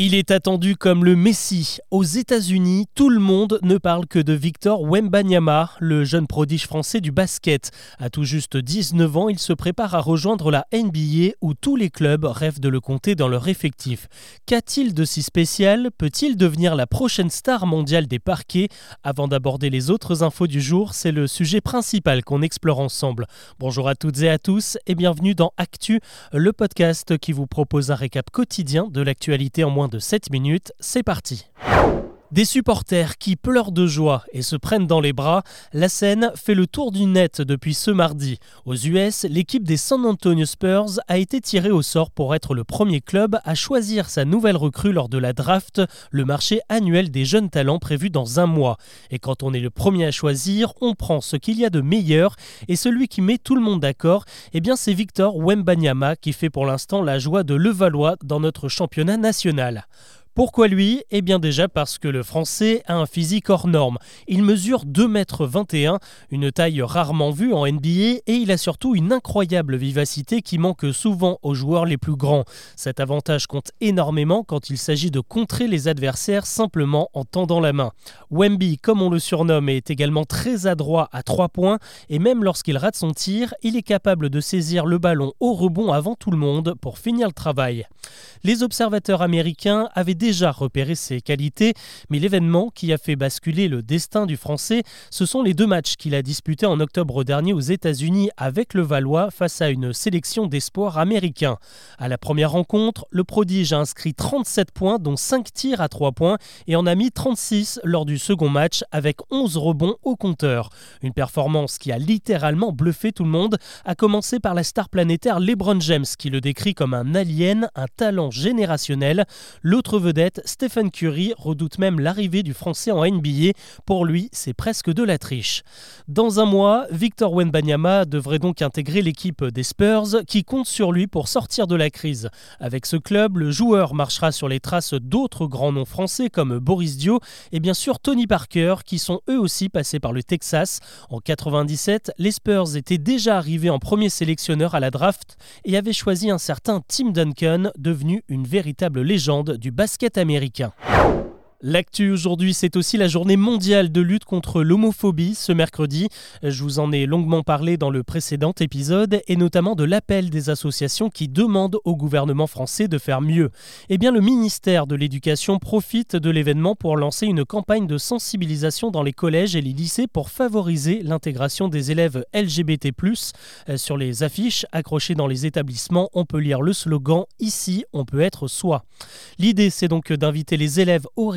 Il 0.00 0.14
est 0.14 0.30
attendu 0.30 0.76
comme 0.76 1.04
le 1.04 1.16
Messi. 1.16 1.78
Aux 1.90 2.04
États-Unis, 2.04 2.86
tout 2.94 3.08
le 3.10 3.18
monde 3.18 3.58
ne 3.62 3.78
parle 3.78 4.06
que 4.06 4.20
de 4.20 4.32
Victor 4.32 4.80
Wembanyama, 4.88 5.72
le 5.80 6.04
jeune 6.04 6.28
prodige 6.28 6.68
français 6.68 7.00
du 7.00 7.10
basket. 7.10 7.72
À 7.98 8.08
tout 8.08 8.22
juste 8.22 8.56
19 8.56 9.16
ans, 9.16 9.28
il 9.28 9.40
se 9.40 9.52
prépare 9.52 9.96
à 9.96 10.00
rejoindre 10.00 10.52
la 10.52 10.66
NBA 10.72 11.32
où 11.40 11.54
tous 11.54 11.74
les 11.74 11.90
clubs 11.90 12.24
rêvent 12.26 12.60
de 12.60 12.68
le 12.68 12.78
compter 12.78 13.16
dans 13.16 13.26
leur 13.26 13.48
effectif. 13.48 14.06
Qu'a-t-il 14.46 14.94
de 14.94 15.04
si 15.04 15.20
spécial? 15.20 15.88
Peut-il 15.98 16.36
devenir 16.36 16.76
la 16.76 16.86
prochaine 16.86 17.28
star 17.28 17.66
mondiale 17.66 18.06
des 18.06 18.20
parquets? 18.20 18.68
Avant 19.02 19.26
d'aborder 19.26 19.68
les 19.68 19.90
autres 19.90 20.22
infos 20.22 20.46
du 20.46 20.60
jour, 20.60 20.94
c'est 20.94 21.10
le 21.10 21.26
sujet 21.26 21.60
principal 21.60 22.22
qu'on 22.22 22.42
explore 22.42 22.78
ensemble. 22.78 23.26
Bonjour 23.58 23.88
à 23.88 23.96
toutes 23.96 24.20
et 24.20 24.30
à 24.30 24.38
tous 24.38 24.78
et 24.86 24.94
bienvenue 24.94 25.34
dans 25.34 25.50
Actu, 25.56 26.00
le 26.32 26.52
podcast 26.52 27.18
qui 27.18 27.32
vous 27.32 27.48
propose 27.48 27.90
un 27.90 27.96
récap 27.96 28.30
quotidien 28.30 28.86
de 28.92 29.00
l'actualité 29.00 29.64
en 29.64 29.70
moins 29.70 29.87
de 29.88 29.98
7 29.98 30.30
minutes, 30.30 30.72
c'est 30.80 31.02
parti. 31.02 31.46
Des 32.30 32.44
supporters 32.44 33.16
qui 33.16 33.36
pleurent 33.36 33.72
de 33.72 33.86
joie 33.86 34.22
et 34.34 34.42
se 34.42 34.54
prennent 34.54 34.86
dans 34.86 35.00
les 35.00 35.14
bras, 35.14 35.44
la 35.72 35.88
scène 35.88 36.30
fait 36.34 36.52
le 36.52 36.66
tour 36.66 36.92
du 36.92 37.06
net 37.06 37.40
depuis 37.40 37.72
ce 37.72 37.90
mardi. 37.90 38.38
Aux 38.66 38.76
US, 38.76 39.24
l'équipe 39.24 39.64
des 39.64 39.78
San 39.78 40.04
Antonio 40.04 40.44
Spurs 40.44 41.00
a 41.08 41.16
été 41.16 41.40
tirée 41.40 41.70
au 41.70 41.80
sort 41.80 42.10
pour 42.10 42.34
être 42.34 42.52
le 42.52 42.64
premier 42.64 43.00
club 43.00 43.38
à 43.44 43.54
choisir 43.54 44.10
sa 44.10 44.26
nouvelle 44.26 44.58
recrue 44.58 44.92
lors 44.92 45.08
de 45.08 45.16
la 45.16 45.32
draft, 45.32 45.80
le 46.10 46.26
marché 46.26 46.60
annuel 46.68 47.10
des 47.10 47.24
jeunes 47.24 47.48
talents 47.48 47.78
prévu 47.78 48.10
dans 48.10 48.38
un 48.38 48.46
mois. 48.46 48.76
Et 49.10 49.18
quand 49.18 49.42
on 49.42 49.54
est 49.54 49.60
le 49.60 49.70
premier 49.70 50.04
à 50.04 50.10
choisir, 50.10 50.74
on 50.82 50.94
prend 50.94 51.22
ce 51.22 51.36
qu'il 51.36 51.58
y 51.58 51.64
a 51.64 51.70
de 51.70 51.80
meilleur 51.80 52.36
et 52.68 52.76
celui 52.76 53.08
qui 53.08 53.22
met 53.22 53.38
tout 53.38 53.54
le 53.54 53.62
monde 53.62 53.80
d'accord, 53.80 54.26
eh 54.52 54.60
bien 54.60 54.76
c'est 54.76 54.92
Victor 54.92 55.34
Wembanyama 55.38 56.14
qui 56.14 56.34
fait 56.34 56.50
pour 56.50 56.66
l'instant 56.66 57.02
la 57.02 57.18
joie 57.18 57.42
de 57.42 57.54
Levallois 57.54 58.16
dans 58.22 58.38
notre 58.38 58.68
championnat 58.68 59.16
national. 59.16 59.86
Pourquoi 60.38 60.68
lui? 60.68 61.02
Eh 61.10 61.20
bien 61.20 61.40
déjà 61.40 61.66
parce 61.66 61.98
que 61.98 62.06
le 62.06 62.22
français 62.22 62.84
a 62.86 62.94
un 62.94 63.06
physique 63.06 63.50
hors 63.50 63.66
norme. 63.66 63.98
Il 64.28 64.44
mesure 64.44 64.84
2,21 64.84 65.94
m, 65.94 65.98
une 66.30 66.52
taille 66.52 66.80
rarement 66.80 67.32
vue 67.32 67.52
en 67.52 67.66
NBA 67.66 68.20
et 68.24 68.34
il 68.34 68.52
a 68.52 68.56
surtout 68.56 68.94
une 68.94 69.12
incroyable 69.12 69.74
vivacité 69.76 70.40
qui 70.40 70.58
manque 70.58 70.94
souvent 70.94 71.40
aux 71.42 71.54
joueurs 71.54 71.86
les 71.86 71.96
plus 71.96 72.14
grands. 72.14 72.44
Cet 72.76 73.00
avantage 73.00 73.48
compte 73.48 73.72
énormément 73.80 74.44
quand 74.44 74.70
il 74.70 74.78
s'agit 74.78 75.10
de 75.10 75.18
contrer 75.18 75.66
les 75.66 75.88
adversaires 75.88 76.46
simplement 76.46 77.10
en 77.14 77.24
tendant 77.24 77.58
la 77.58 77.72
main. 77.72 77.90
Wemby, 78.30 78.78
comme 78.78 79.02
on 79.02 79.10
le 79.10 79.18
surnomme, 79.18 79.68
est 79.68 79.90
également 79.90 80.24
très 80.24 80.68
adroit 80.68 81.08
à 81.10 81.24
3 81.24 81.48
points 81.48 81.80
et 82.10 82.20
même 82.20 82.44
lorsqu'il 82.44 82.76
rate 82.76 82.94
son 82.94 83.10
tir, 83.10 83.54
il 83.64 83.74
est 83.74 83.82
capable 83.82 84.30
de 84.30 84.40
saisir 84.40 84.86
le 84.86 84.98
ballon 84.98 85.32
au 85.40 85.54
rebond 85.54 85.90
avant 85.90 86.14
tout 86.14 86.30
le 86.30 86.38
monde 86.38 86.76
pour 86.80 86.98
finir 86.98 87.26
le 87.26 87.34
travail. 87.34 87.88
Les 88.44 88.62
observateurs 88.62 89.20
américains 89.20 89.88
avaient 89.94 90.14
déjà 90.14 90.27
repéré 90.32 90.94
ses 90.94 91.20
qualités, 91.20 91.74
mais 92.10 92.18
l'événement 92.18 92.70
qui 92.74 92.92
a 92.92 92.98
fait 92.98 93.16
basculer 93.16 93.68
le 93.68 93.82
destin 93.82 94.26
du 94.26 94.36
Français, 94.36 94.82
ce 95.10 95.26
sont 95.26 95.42
les 95.42 95.54
deux 95.54 95.66
matchs 95.66 95.96
qu'il 95.96 96.14
a 96.14 96.22
disputés 96.22 96.66
en 96.66 96.80
octobre 96.80 97.24
dernier 97.24 97.52
aux 97.52 97.60
États-Unis 97.60 98.30
avec 98.36 98.74
le 98.74 98.82
Valois 98.82 99.30
face 99.30 99.60
à 99.62 99.70
une 99.70 99.92
sélection 99.92 100.46
d'espoirs 100.46 100.98
américains. 100.98 101.58
À 101.98 102.08
la 102.08 102.18
première 102.18 102.52
rencontre, 102.52 103.06
le 103.10 103.24
prodige 103.24 103.72
a 103.72 103.78
inscrit 103.78 104.14
37 104.14 104.72
points, 104.72 104.98
dont 104.98 105.16
5 105.16 105.52
tirs 105.52 105.80
à 105.80 105.88
3 105.88 106.12
points, 106.12 106.38
et 106.66 106.76
en 106.76 106.86
a 106.86 106.94
mis 106.94 107.10
36 107.10 107.80
lors 107.84 108.04
du 108.04 108.18
second 108.18 108.48
match 108.48 108.84
avec 108.92 109.18
11 109.30 109.56
rebonds 109.56 109.96
au 110.02 110.16
compteur. 110.16 110.70
Une 111.02 111.12
performance 111.12 111.78
qui 111.78 111.92
a 111.92 111.98
littéralement 111.98 112.72
bluffé 112.72 113.12
tout 113.12 113.24
le 113.24 113.30
monde, 113.30 113.58
à 113.84 113.94
commencer 113.94 114.40
par 114.40 114.54
la 114.54 114.62
star 114.62 114.88
planétaire 114.88 115.40
LeBron 115.40 115.80
James 115.80 116.04
qui 116.18 116.30
le 116.30 116.40
décrit 116.40 116.74
comme 116.74 116.94
un 116.94 117.14
alien, 117.14 117.68
un 117.74 117.86
talent 117.96 118.30
générationnel. 118.30 119.26
L'autre 119.62 119.98
vedette, 119.98 120.17
Stephen 120.44 120.92
Curry, 120.92 121.34
redoute 121.36 121.78
même 121.78 122.00
l'arrivée 122.00 122.44
du 122.44 122.54
Français 122.54 122.92
en 122.92 123.04
NBA. 123.04 123.50
Pour 123.84 124.04
lui, 124.04 124.28
c'est 124.32 124.54
presque 124.54 124.92
de 124.92 125.02
la 125.02 125.18
triche. 125.18 125.64
Dans 126.06 126.40
un 126.40 126.44
mois, 126.46 126.86
Victor 126.92 127.32
Wenbanyama 127.32 128.04
devrait 128.04 128.38
donc 128.38 128.62
intégrer 128.62 129.02
l'équipe 129.02 129.44
des 129.44 129.64
Spurs 129.64 130.24
qui 130.26 130.44
compte 130.44 130.66
sur 130.68 130.92
lui 130.92 131.08
pour 131.08 131.26
sortir 131.26 131.66
de 131.66 131.74
la 131.74 131.90
crise. 131.90 132.30
Avec 132.60 132.86
ce 132.86 132.96
club, 132.96 133.38
le 133.38 133.50
joueur 133.50 133.94
marchera 133.94 134.30
sur 134.30 134.48
les 134.48 134.60
traces 134.60 134.94
d'autres 134.94 135.46
grands 135.46 135.72
noms 135.72 135.84
français 135.84 136.30
comme 136.30 136.58
Boris 136.60 136.96
Dio 136.96 137.18
et 137.50 137.58
bien 137.58 137.74
sûr 137.74 137.98
Tony 137.98 138.28
Parker 138.28 138.76
qui 138.84 138.98
sont 139.00 139.20
eux 139.28 139.40
aussi 139.40 139.68
passés 139.68 139.98
par 139.98 140.12
le 140.12 140.22
Texas. 140.22 140.78
En 141.10 141.18
97, 141.18 142.12
les 142.18 142.30
Spurs 142.30 142.76
étaient 142.76 142.98
déjà 142.98 143.36
arrivés 143.36 143.70
en 143.70 143.80
premier 143.80 144.08
sélectionneur 144.08 144.76
à 144.76 144.80
la 144.80 144.92
draft 144.92 145.36
et 145.64 145.76
avaient 145.76 145.92
choisi 145.92 146.30
un 146.30 146.38
certain 146.38 146.80
Tim 146.86 147.10
Duncan 147.10 147.72
de 147.76 147.88
devenu 147.88 148.22
une 148.28 148.46
véritable 148.46 149.00
légende 149.00 149.56
du 149.56 149.70
basket 149.70 149.97
américain. 150.16 150.72
L'actu 151.60 152.12
aujourd'hui, 152.12 152.54
c'est 152.54 152.76
aussi 152.76 152.96
la 152.96 153.08
journée 153.08 153.36
mondiale 153.36 153.90
de 153.90 154.00
lutte 154.00 154.24
contre 154.24 154.62
l'homophobie 154.62 155.34
ce 155.34 155.50
mercredi. 155.50 156.06
Je 156.44 156.62
vous 156.62 156.78
en 156.78 156.92
ai 156.92 157.04
longuement 157.04 157.42
parlé 157.42 157.76
dans 157.76 157.90
le 157.90 158.04
précédent 158.04 158.52
épisode 158.60 159.20
et 159.26 159.34
notamment 159.34 159.74
de 159.74 159.82
l'appel 159.82 160.30
des 160.30 160.50
associations 160.50 161.10
qui 161.10 161.26
demandent 161.26 161.78
au 161.84 161.96
gouvernement 161.96 162.46
français 162.46 162.86
de 162.86 162.96
faire 162.96 163.20
mieux. 163.20 163.50
Eh 163.88 163.98
bien, 163.98 164.12
le 164.12 164.20
ministère 164.20 164.86
de 164.86 164.94
l'Éducation 164.94 165.58
profite 165.58 166.14
de 166.14 166.30
l'événement 166.30 166.76
pour 166.76 166.96
lancer 166.96 167.26
une 167.26 167.44
campagne 167.44 167.88
de 167.88 167.98
sensibilisation 167.98 168.92
dans 168.92 169.02
les 169.02 169.12
collèges 169.12 169.56
et 169.56 169.60
les 169.60 169.72
lycées 169.72 170.06
pour 170.06 170.30
favoriser 170.30 171.02
l'intégration 171.02 171.66
des 171.66 171.90
élèves 171.90 172.24
LGBT+. 172.34 172.92
Euh, 173.68 173.76
sur 173.76 173.96
les 173.96 174.22
affiches 174.22 174.64
accrochées 174.70 175.16
dans 175.16 175.26
les 175.26 175.44
établissements, 175.44 176.08
on 176.12 176.24
peut 176.24 176.38
lire 176.38 176.62
le 176.62 176.72
slogan 176.72 177.24
Ici, 177.40 177.84
on 177.92 178.04
peut 178.04 178.20
être 178.20 178.46
soi. 178.46 178.84
L'idée, 179.40 179.70
c'est 179.70 179.88
donc 179.88 180.12
d'inviter 180.12 180.56
les 180.56 180.78
élèves 180.78 181.06
au 181.16 181.30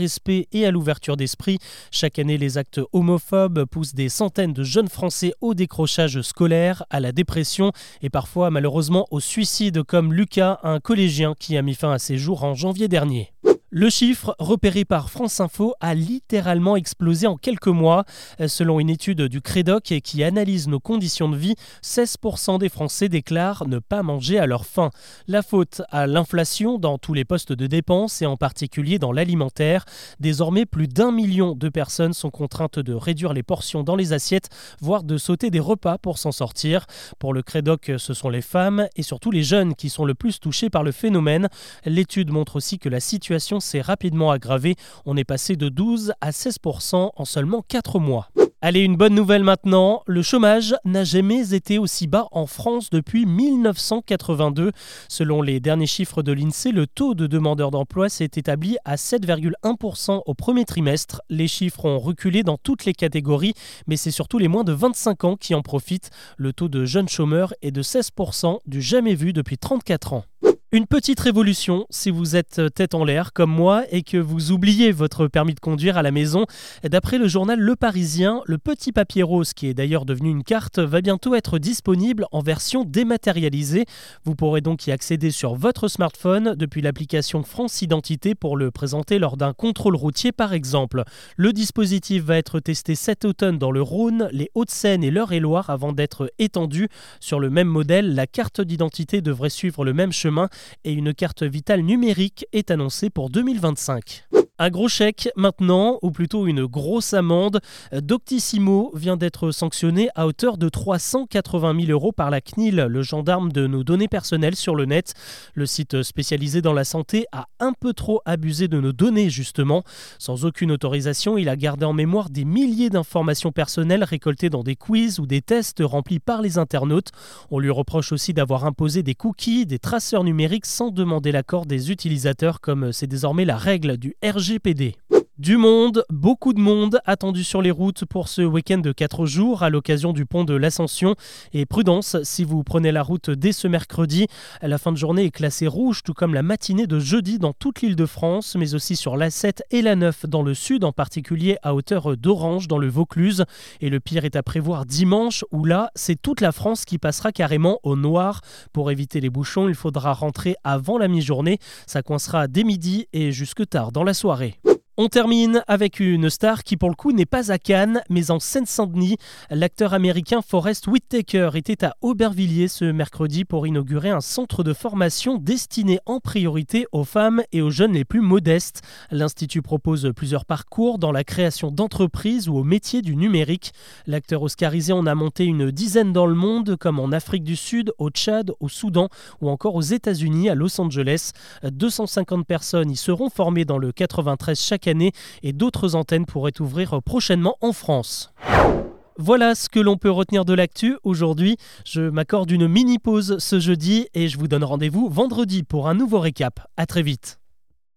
et 0.51 0.65
à 0.65 0.71
l'ouverture 0.71 1.17
d'esprit. 1.17 1.59
Chaque 1.91 2.19
année, 2.19 2.37
les 2.37 2.57
actes 2.57 2.81
homophobes 2.93 3.65
poussent 3.65 3.93
des 3.93 4.09
centaines 4.09 4.53
de 4.53 4.63
jeunes 4.63 4.89
Français 4.89 5.33
au 5.41 5.53
décrochage 5.53 6.21
scolaire, 6.21 6.83
à 6.89 6.99
la 6.99 7.11
dépression 7.11 7.71
et 8.01 8.09
parfois 8.09 8.51
malheureusement 8.51 9.07
au 9.11 9.19
suicide 9.19 9.83
comme 9.83 10.13
Lucas, 10.13 10.59
un 10.63 10.79
collégien 10.79 11.33
qui 11.39 11.57
a 11.57 11.61
mis 11.61 11.75
fin 11.75 11.91
à 11.91 11.99
ses 11.99 12.17
jours 12.17 12.43
en 12.43 12.55
janvier 12.55 12.87
dernier. 12.87 13.31
Le 13.73 13.89
chiffre 13.89 14.35
repéré 14.37 14.83
par 14.83 15.09
France 15.09 15.39
Info 15.39 15.75
a 15.79 15.95
littéralement 15.95 16.75
explosé 16.75 17.25
en 17.25 17.37
quelques 17.37 17.67
mois. 17.67 18.03
Selon 18.47 18.81
une 18.81 18.89
étude 18.89 19.21
du 19.21 19.39
Crédoc 19.39 19.83
qui 20.03 20.25
analyse 20.25 20.67
nos 20.67 20.81
conditions 20.81 21.29
de 21.29 21.37
vie, 21.37 21.55
16% 21.81 22.59
des 22.59 22.67
Français 22.67 23.07
déclarent 23.07 23.65
ne 23.69 23.79
pas 23.79 24.03
manger 24.03 24.39
à 24.39 24.45
leur 24.45 24.65
faim. 24.65 24.89
La 25.29 25.41
faute 25.41 25.83
à 25.89 26.05
l'inflation 26.05 26.79
dans 26.79 26.97
tous 26.97 27.13
les 27.13 27.23
postes 27.23 27.53
de 27.53 27.65
dépenses 27.65 28.21
et 28.21 28.25
en 28.25 28.35
particulier 28.35 28.99
dans 28.99 29.13
l'alimentaire. 29.13 29.85
Désormais, 30.19 30.65
plus 30.65 30.89
d'un 30.89 31.13
million 31.13 31.55
de 31.55 31.69
personnes 31.69 32.11
sont 32.11 32.29
contraintes 32.29 32.79
de 32.79 32.93
réduire 32.93 33.31
les 33.31 33.41
portions 33.41 33.83
dans 33.83 33.95
les 33.95 34.11
assiettes, 34.11 34.49
voire 34.81 35.03
de 35.03 35.15
sauter 35.17 35.49
des 35.49 35.61
repas 35.61 35.97
pour 35.97 36.17
s'en 36.17 36.33
sortir. 36.33 36.87
Pour 37.19 37.33
le 37.33 37.41
Crédoc, 37.41 37.89
ce 37.97 38.13
sont 38.13 38.29
les 38.29 38.41
femmes 38.41 38.89
et 38.97 39.01
surtout 39.01 39.31
les 39.31 39.43
jeunes 39.43 39.75
qui 39.75 39.89
sont 39.89 40.03
le 40.03 40.13
plus 40.13 40.41
touchés 40.41 40.69
par 40.69 40.83
le 40.83 40.91
phénomène. 40.91 41.47
L'étude 41.85 42.31
montre 42.31 42.57
aussi 42.57 42.77
que 42.77 42.89
la 42.89 42.99
situation 42.99 43.60
s'est 43.61 43.81
rapidement 43.81 44.31
aggravé. 44.31 44.75
On 45.05 45.15
est 45.15 45.23
passé 45.23 45.55
de 45.55 45.69
12 45.69 46.13
à 46.19 46.31
16% 46.31 47.11
en 47.15 47.25
seulement 47.25 47.63
4 47.67 47.99
mois. 47.99 48.29
Allez, 48.63 48.81
une 48.81 48.95
bonne 48.95 49.15
nouvelle 49.15 49.43
maintenant. 49.43 50.03
Le 50.05 50.21
chômage 50.21 50.75
n'a 50.85 51.03
jamais 51.03 51.55
été 51.55 51.79
aussi 51.79 52.05
bas 52.05 52.27
en 52.31 52.45
France 52.45 52.91
depuis 52.91 53.25
1982. 53.25 54.71
Selon 55.07 55.41
les 55.41 55.59
derniers 55.59 55.87
chiffres 55.87 56.21
de 56.21 56.31
l'INSEE, 56.31 56.71
le 56.71 56.85
taux 56.85 57.15
de 57.15 57.25
demandeurs 57.25 57.71
d'emploi 57.71 58.07
s'est 58.07 58.29
établi 58.35 58.77
à 58.85 58.97
7,1% 58.97 60.21
au 60.27 60.33
premier 60.35 60.65
trimestre. 60.65 61.23
Les 61.31 61.47
chiffres 61.47 61.85
ont 61.85 61.97
reculé 61.97 62.43
dans 62.43 62.57
toutes 62.57 62.85
les 62.85 62.93
catégories, 62.93 63.55
mais 63.87 63.97
c'est 63.97 64.11
surtout 64.11 64.37
les 64.37 64.47
moins 64.47 64.63
de 64.63 64.73
25 64.73 65.23
ans 65.23 65.37
qui 65.37 65.55
en 65.55 65.63
profitent. 65.63 66.11
Le 66.37 66.53
taux 66.53 66.69
de 66.69 66.85
jeunes 66.85 67.09
chômeurs 67.09 67.55
est 67.63 67.71
de 67.71 67.81
16%, 67.81 68.59
du 68.67 68.79
jamais 68.79 69.15
vu 69.15 69.33
depuis 69.33 69.57
34 69.57 70.13
ans. 70.13 70.25
Une 70.73 70.87
petite 70.87 71.19
révolution 71.19 71.85
si 71.89 72.11
vous 72.11 72.37
êtes 72.37 72.59
euh, 72.59 72.69
tête 72.69 72.95
en 72.95 73.03
l'air 73.03 73.33
comme 73.33 73.51
moi 73.51 73.83
et 73.91 74.03
que 74.03 74.15
vous 74.15 74.53
oubliez 74.53 74.93
votre 74.93 75.27
permis 75.27 75.53
de 75.53 75.59
conduire 75.59 75.97
à 75.97 76.01
la 76.01 76.11
maison. 76.11 76.45
D'après 76.85 77.17
le 77.17 77.27
journal 77.27 77.59
Le 77.59 77.75
Parisien, 77.75 78.41
le 78.45 78.57
petit 78.57 78.93
papier 78.93 79.21
rose, 79.21 79.51
qui 79.51 79.67
est 79.67 79.73
d'ailleurs 79.73 80.05
devenu 80.05 80.29
une 80.29 80.45
carte, 80.45 80.79
va 80.79 81.01
bientôt 81.01 81.35
être 81.35 81.59
disponible 81.59 82.25
en 82.31 82.39
version 82.39 82.85
dématérialisée. 82.85 83.83
Vous 84.23 84.33
pourrez 84.33 84.61
donc 84.61 84.87
y 84.87 84.93
accéder 84.93 85.29
sur 85.29 85.55
votre 85.55 85.89
smartphone 85.89 86.55
depuis 86.55 86.81
l'application 86.81 87.43
France 87.43 87.81
Identité 87.81 88.33
pour 88.33 88.55
le 88.55 88.71
présenter 88.71 89.19
lors 89.19 89.35
d'un 89.35 89.51
contrôle 89.51 89.97
routier 89.97 90.31
par 90.31 90.53
exemple. 90.53 91.03
Le 91.35 91.51
dispositif 91.51 92.23
va 92.23 92.37
être 92.37 92.61
testé 92.61 92.95
cet 92.95 93.25
automne 93.25 93.57
dans 93.57 93.71
le 93.71 93.81
Rhône, 93.81 94.29
les 94.31 94.49
Hauts-de-Seine 94.55 95.03
et 95.03 95.11
l'Eure-et-Loire 95.11 95.69
avant 95.69 95.91
d'être 95.91 96.31
étendu. 96.39 96.87
Sur 97.19 97.41
le 97.41 97.49
même 97.49 97.67
modèle, 97.67 98.15
la 98.15 98.25
carte 98.25 98.61
d'identité 98.61 99.19
devrait 99.19 99.49
suivre 99.49 99.83
le 99.83 99.91
même 99.91 100.13
chemin 100.13 100.47
et 100.83 100.93
une 100.93 101.13
carte 101.13 101.43
vitale 101.43 101.81
numérique 101.81 102.45
est 102.53 102.71
annoncée 102.71 103.09
pour 103.09 103.29
2025. 103.29 104.25
Un 104.63 104.69
gros 104.69 104.87
chèque 104.87 105.27
maintenant, 105.35 105.97
ou 106.03 106.11
plutôt 106.11 106.45
une 106.45 106.67
grosse 106.67 107.15
amende. 107.15 107.61
Doctissimo 107.91 108.91
vient 108.93 109.17
d'être 109.17 109.49
sanctionné 109.49 110.09
à 110.13 110.27
hauteur 110.27 110.59
de 110.59 110.69
380 110.69 111.79
000 111.79 111.91
euros 111.91 112.11
par 112.11 112.29
la 112.29 112.41
CNIL, 112.41 112.75
le 112.75 113.01
gendarme 113.01 113.51
de 113.51 113.65
nos 113.65 113.83
données 113.83 114.07
personnelles 114.07 114.55
sur 114.55 114.75
le 114.75 114.85
net. 114.85 115.15
Le 115.55 115.65
site 115.65 116.03
spécialisé 116.03 116.61
dans 116.61 116.73
la 116.73 116.83
santé 116.83 117.25
a 117.31 117.47
un 117.59 117.73
peu 117.73 117.93
trop 117.93 118.21
abusé 118.23 118.67
de 118.67 118.79
nos 118.79 118.93
données 118.93 119.31
justement. 119.31 119.81
Sans 120.19 120.45
aucune 120.45 120.71
autorisation, 120.71 121.39
il 121.39 121.49
a 121.49 121.55
gardé 121.55 121.87
en 121.87 121.93
mémoire 121.93 122.29
des 122.29 122.45
milliers 122.45 122.91
d'informations 122.91 123.51
personnelles 123.51 124.03
récoltées 124.03 124.51
dans 124.51 124.61
des 124.61 124.75
quiz 124.75 125.17
ou 125.17 125.25
des 125.25 125.41
tests 125.41 125.81
remplis 125.83 126.19
par 126.19 126.43
les 126.43 126.59
internautes. 126.59 127.09
On 127.49 127.57
lui 127.57 127.71
reproche 127.71 128.11
aussi 128.11 128.31
d'avoir 128.31 128.65
imposé 128.65 129.01
des 129.01 129.15
cookies, 129.15 129.65
des 129.65 129.79
traceurs 129.79 130.23
numériques 130.23 130.67
sans 130.67 130.91
demander 130.91 131.31
l'accord 131.31 131.65
des 131.65 131.89
utilisateurs 131.89 132.61
comme 132.61 132.91
c'est 132.91 133.07
désormais 133.07 133.45
la 133.45 133.57
règle 133.57 133.97
du 133.97 134.13
RG 134.23 134.50
RGPD. 134.51 134.95
Du 135.41 135.57
monde, 135.57 136.05
beaucoup 136.11 136.53
de 136.53 136.59
monde 136.59 136.99
attendu 137.03 137.43
sur 137.43 137.63
les 137.63 137.71
routes 137.71 138.05
pour 138.05 138.27
ce 138.27 138.43
week-end 138.43 138.77
de 138.77 138.91
4 138.91 139.25
jours 139.25 139.63
à 139.63 139.71
l'occasion 139.71 140.13
du 140.13 140.27
pont 140.27 140.43
de 140.43 140.53
l'Ascension. 140.53 141.15
Et 141.51 141.65
prudence, 141.65 142.15
si 142.21 142.43
vous 142.43 142.63
prenez 142.63 142.91
la 142.91 143.01
route 143.01 143.31
dès 143.31 143.51
ce 143.51 143.67
mercredi, 143.67 144.27
la 144.61 144.77
fin 144.77 144.91
de 144.91 144.97
journée 144.97 145.25
est 145.25 145.31
classée 145.31 145.65
rouge, 145.65 146.03
tout 146.03 146.13
comme 146.13 146.35
la 146.35 146.43
matinée 146.43 146.85
de 146.85 146.99
jeudi 146.99 147.39
dans 147.39 147.53
toute 147.53 147.81
l'île 147.81 147.95
de 147.95 148.05
France, 148.05 148.55
mais 148.55 148.75
aussi 148.75 148.95
sur 148.95 149.17
l'A7 149.17 149.61
et 149.71 149.81
la 149.81 149.95
9 149.95 150.27
dans 150.27 150.43
le 150.43 150.53
sud, 150.53 150.83
en 150.83 150.91
particulier 150.91 151.57
à 151.63 151.73
hauteur 151.73 152.15
d'Orange 152.17 152.67
dans 152.67 152.77
le 152.77 152.87
Vaucluse. 152.87 153.45
Et 153.79 153.89
le 153.89 153.99
pire 153.99 154.25
est 154.25 154.35
à 154.35 154.43
prévoir 154.43 154.85
dimanche, 154.85 155.43
où 155.51 155.65
là, 155.65 155.89
c'est 155.95 156.21
toute 156.21 156.41
la 156.41 156.51
France 156.51 156.85
qui 156.85 156.99
passera 156.99 157.31
carrément 157.31 157.79
au 157.81 157.95
noir. 157.95 158.41
Pour 158.73 158.91
éviter 158.91 159.19
les 159.19 159.31
bouchons, 159.31 159.69
il 159.69 159.75
faudra 159.75 160.13
rentrer 160.13 160.55
avant 160.63 160.99
la 160.99 161.07
mi-journée. 161.07 161.57
Ça 161.87 162.03
coincera 162.03 162.47
dès 162.47 162.63
midi 162.63 163.07
et 163.11 163.31
jusque 163.31 163.67
tard 163.67 163.91
dans 163.91 164.03
la 164.03 164.13
soirée. 164.13 164.59
On 164.97 165.07
termine 165.07 165.63
avec 165.69 166.01
une 166.01 166.29
star 166.29 166.65
qui 166.65 166.75
pour 166.75 166.89
le 166.89 166.95
coup 166.95 167.13
n'est 167.13 167.25
pas 167.25 167.49
à 167.49 167.57
Cannes 167.57 168.01
mais 168.09 168.29
en 168.29 168.41
Seine-Saint-Denis. 168.41 169.15
L'acteur 169.49 169.93
américain 169.93 170.41
Forrest 170.41 170.85
Whitaker 170.85 171.51
était 171.55 171.85
à 171.85 171.95
Aubervilliers 172.01 172.67
ce 172.67 172.83
mercredi 172.83 173.45
pour 173.45 173.65
inaugurer 173.65 174.09
un 174.09 174.19
centre 174.19 174.65
de 174.65 174.73
formation 174.73 175.37
destiné 175.37 175.99
en 176.05 176.19
priorité 176.19 176.87
aux 176.91 177.05
femmes 177.05 177.41
et 177.53 177.61
aux 177.61 177.69
jeunes 177.69 177.93
les 177.93 178.03
plus 178.03 178.19
modestes. 178.19 178.81
L'Institut 179.11 179.61
propose 179.61 180.11
plusieurs 180.13 180.43
parcours 180.43 180.99
dans 180.99 181.13
la 181.13 181.23
création 181.23 181.71
d'entreprises 181.71 182.49
ou 182.49 182.57
au 182.57 182.65
métier 182.65 183.01
du 183.01 183.15
numérique. 183.15 183.71
L'acteur 184.07 184.41
oscarisé 184.41 184.91
en 184.91 185.05
a 185.05 185.15
monté 185.15 185.45
une 185.45 185.71
dizaine 185.71 186.11
dans 186.11 186.25
le 186.25 186.35
monde 186.35 186.75
comme 186.75 186.99
en 186.99 187.13
Afrique 187.13 187.45
du 187.45 187.55
Sud, 187.55 187.93
au 187.97 188.09
Tchad, 188.09 188.51
au 188.59 188.67
Soudan 188.67 189.07
ou 189.39 189.49
encore 189.49 189.75
aux 189.75 189.81
États-Unis 189.81 190.49
à 190.49 190.55
Los 190.55 190.81
Angeles. 190.81 191.31
250 191.63 192.45
personnes 192.45 192.91
y 192.91 192.97
seront 192.97 193.29
formées 193.29 193.63
dans 193.63 193.77
le 193.77 193.93
93 193.93 194.59
chaque 194.59 194.80
année 194.87 195.11
et 195.43 195.53
d'autres 195.53 195.95
antennes 195.95 196.25
pourraient 196.25 196.59
ouvrir 196.59 197.01
prochainement 197.03 197.55
en 197.61 197.73
France. 197.73 198.33
Voilà 199.17 199.55
ce 199.55 199.69
que 199.69 199.79
l'on 199.79 199.97
peut 199.97 200.09
retenir 200.09 200.45
de 200.45 200.53
l'actu 200.53 200.97
aujourd'hui. 201.03 201.57
Je 201.85 202.01
m'accorde 202.01 202.49
une 202.49 202.67
mini 202.67 202.97
pause 202.97 203.37
ce 203.39 203.59
jeudi 203.59 204.07
et 204.13 204.27
je 204.27 204.37
vous 204.37 204.47
donne 204.47 204.63
rendez-vous 204.63 205.09
vendredi 205.09 205.63
pour 205.63 205.87
un 205.87 205.93
nouveau 205.93 206.19
récap. 206.19 206.59
A 206.77 206.85
très 206.85 207.03
vite. 207.03 207.40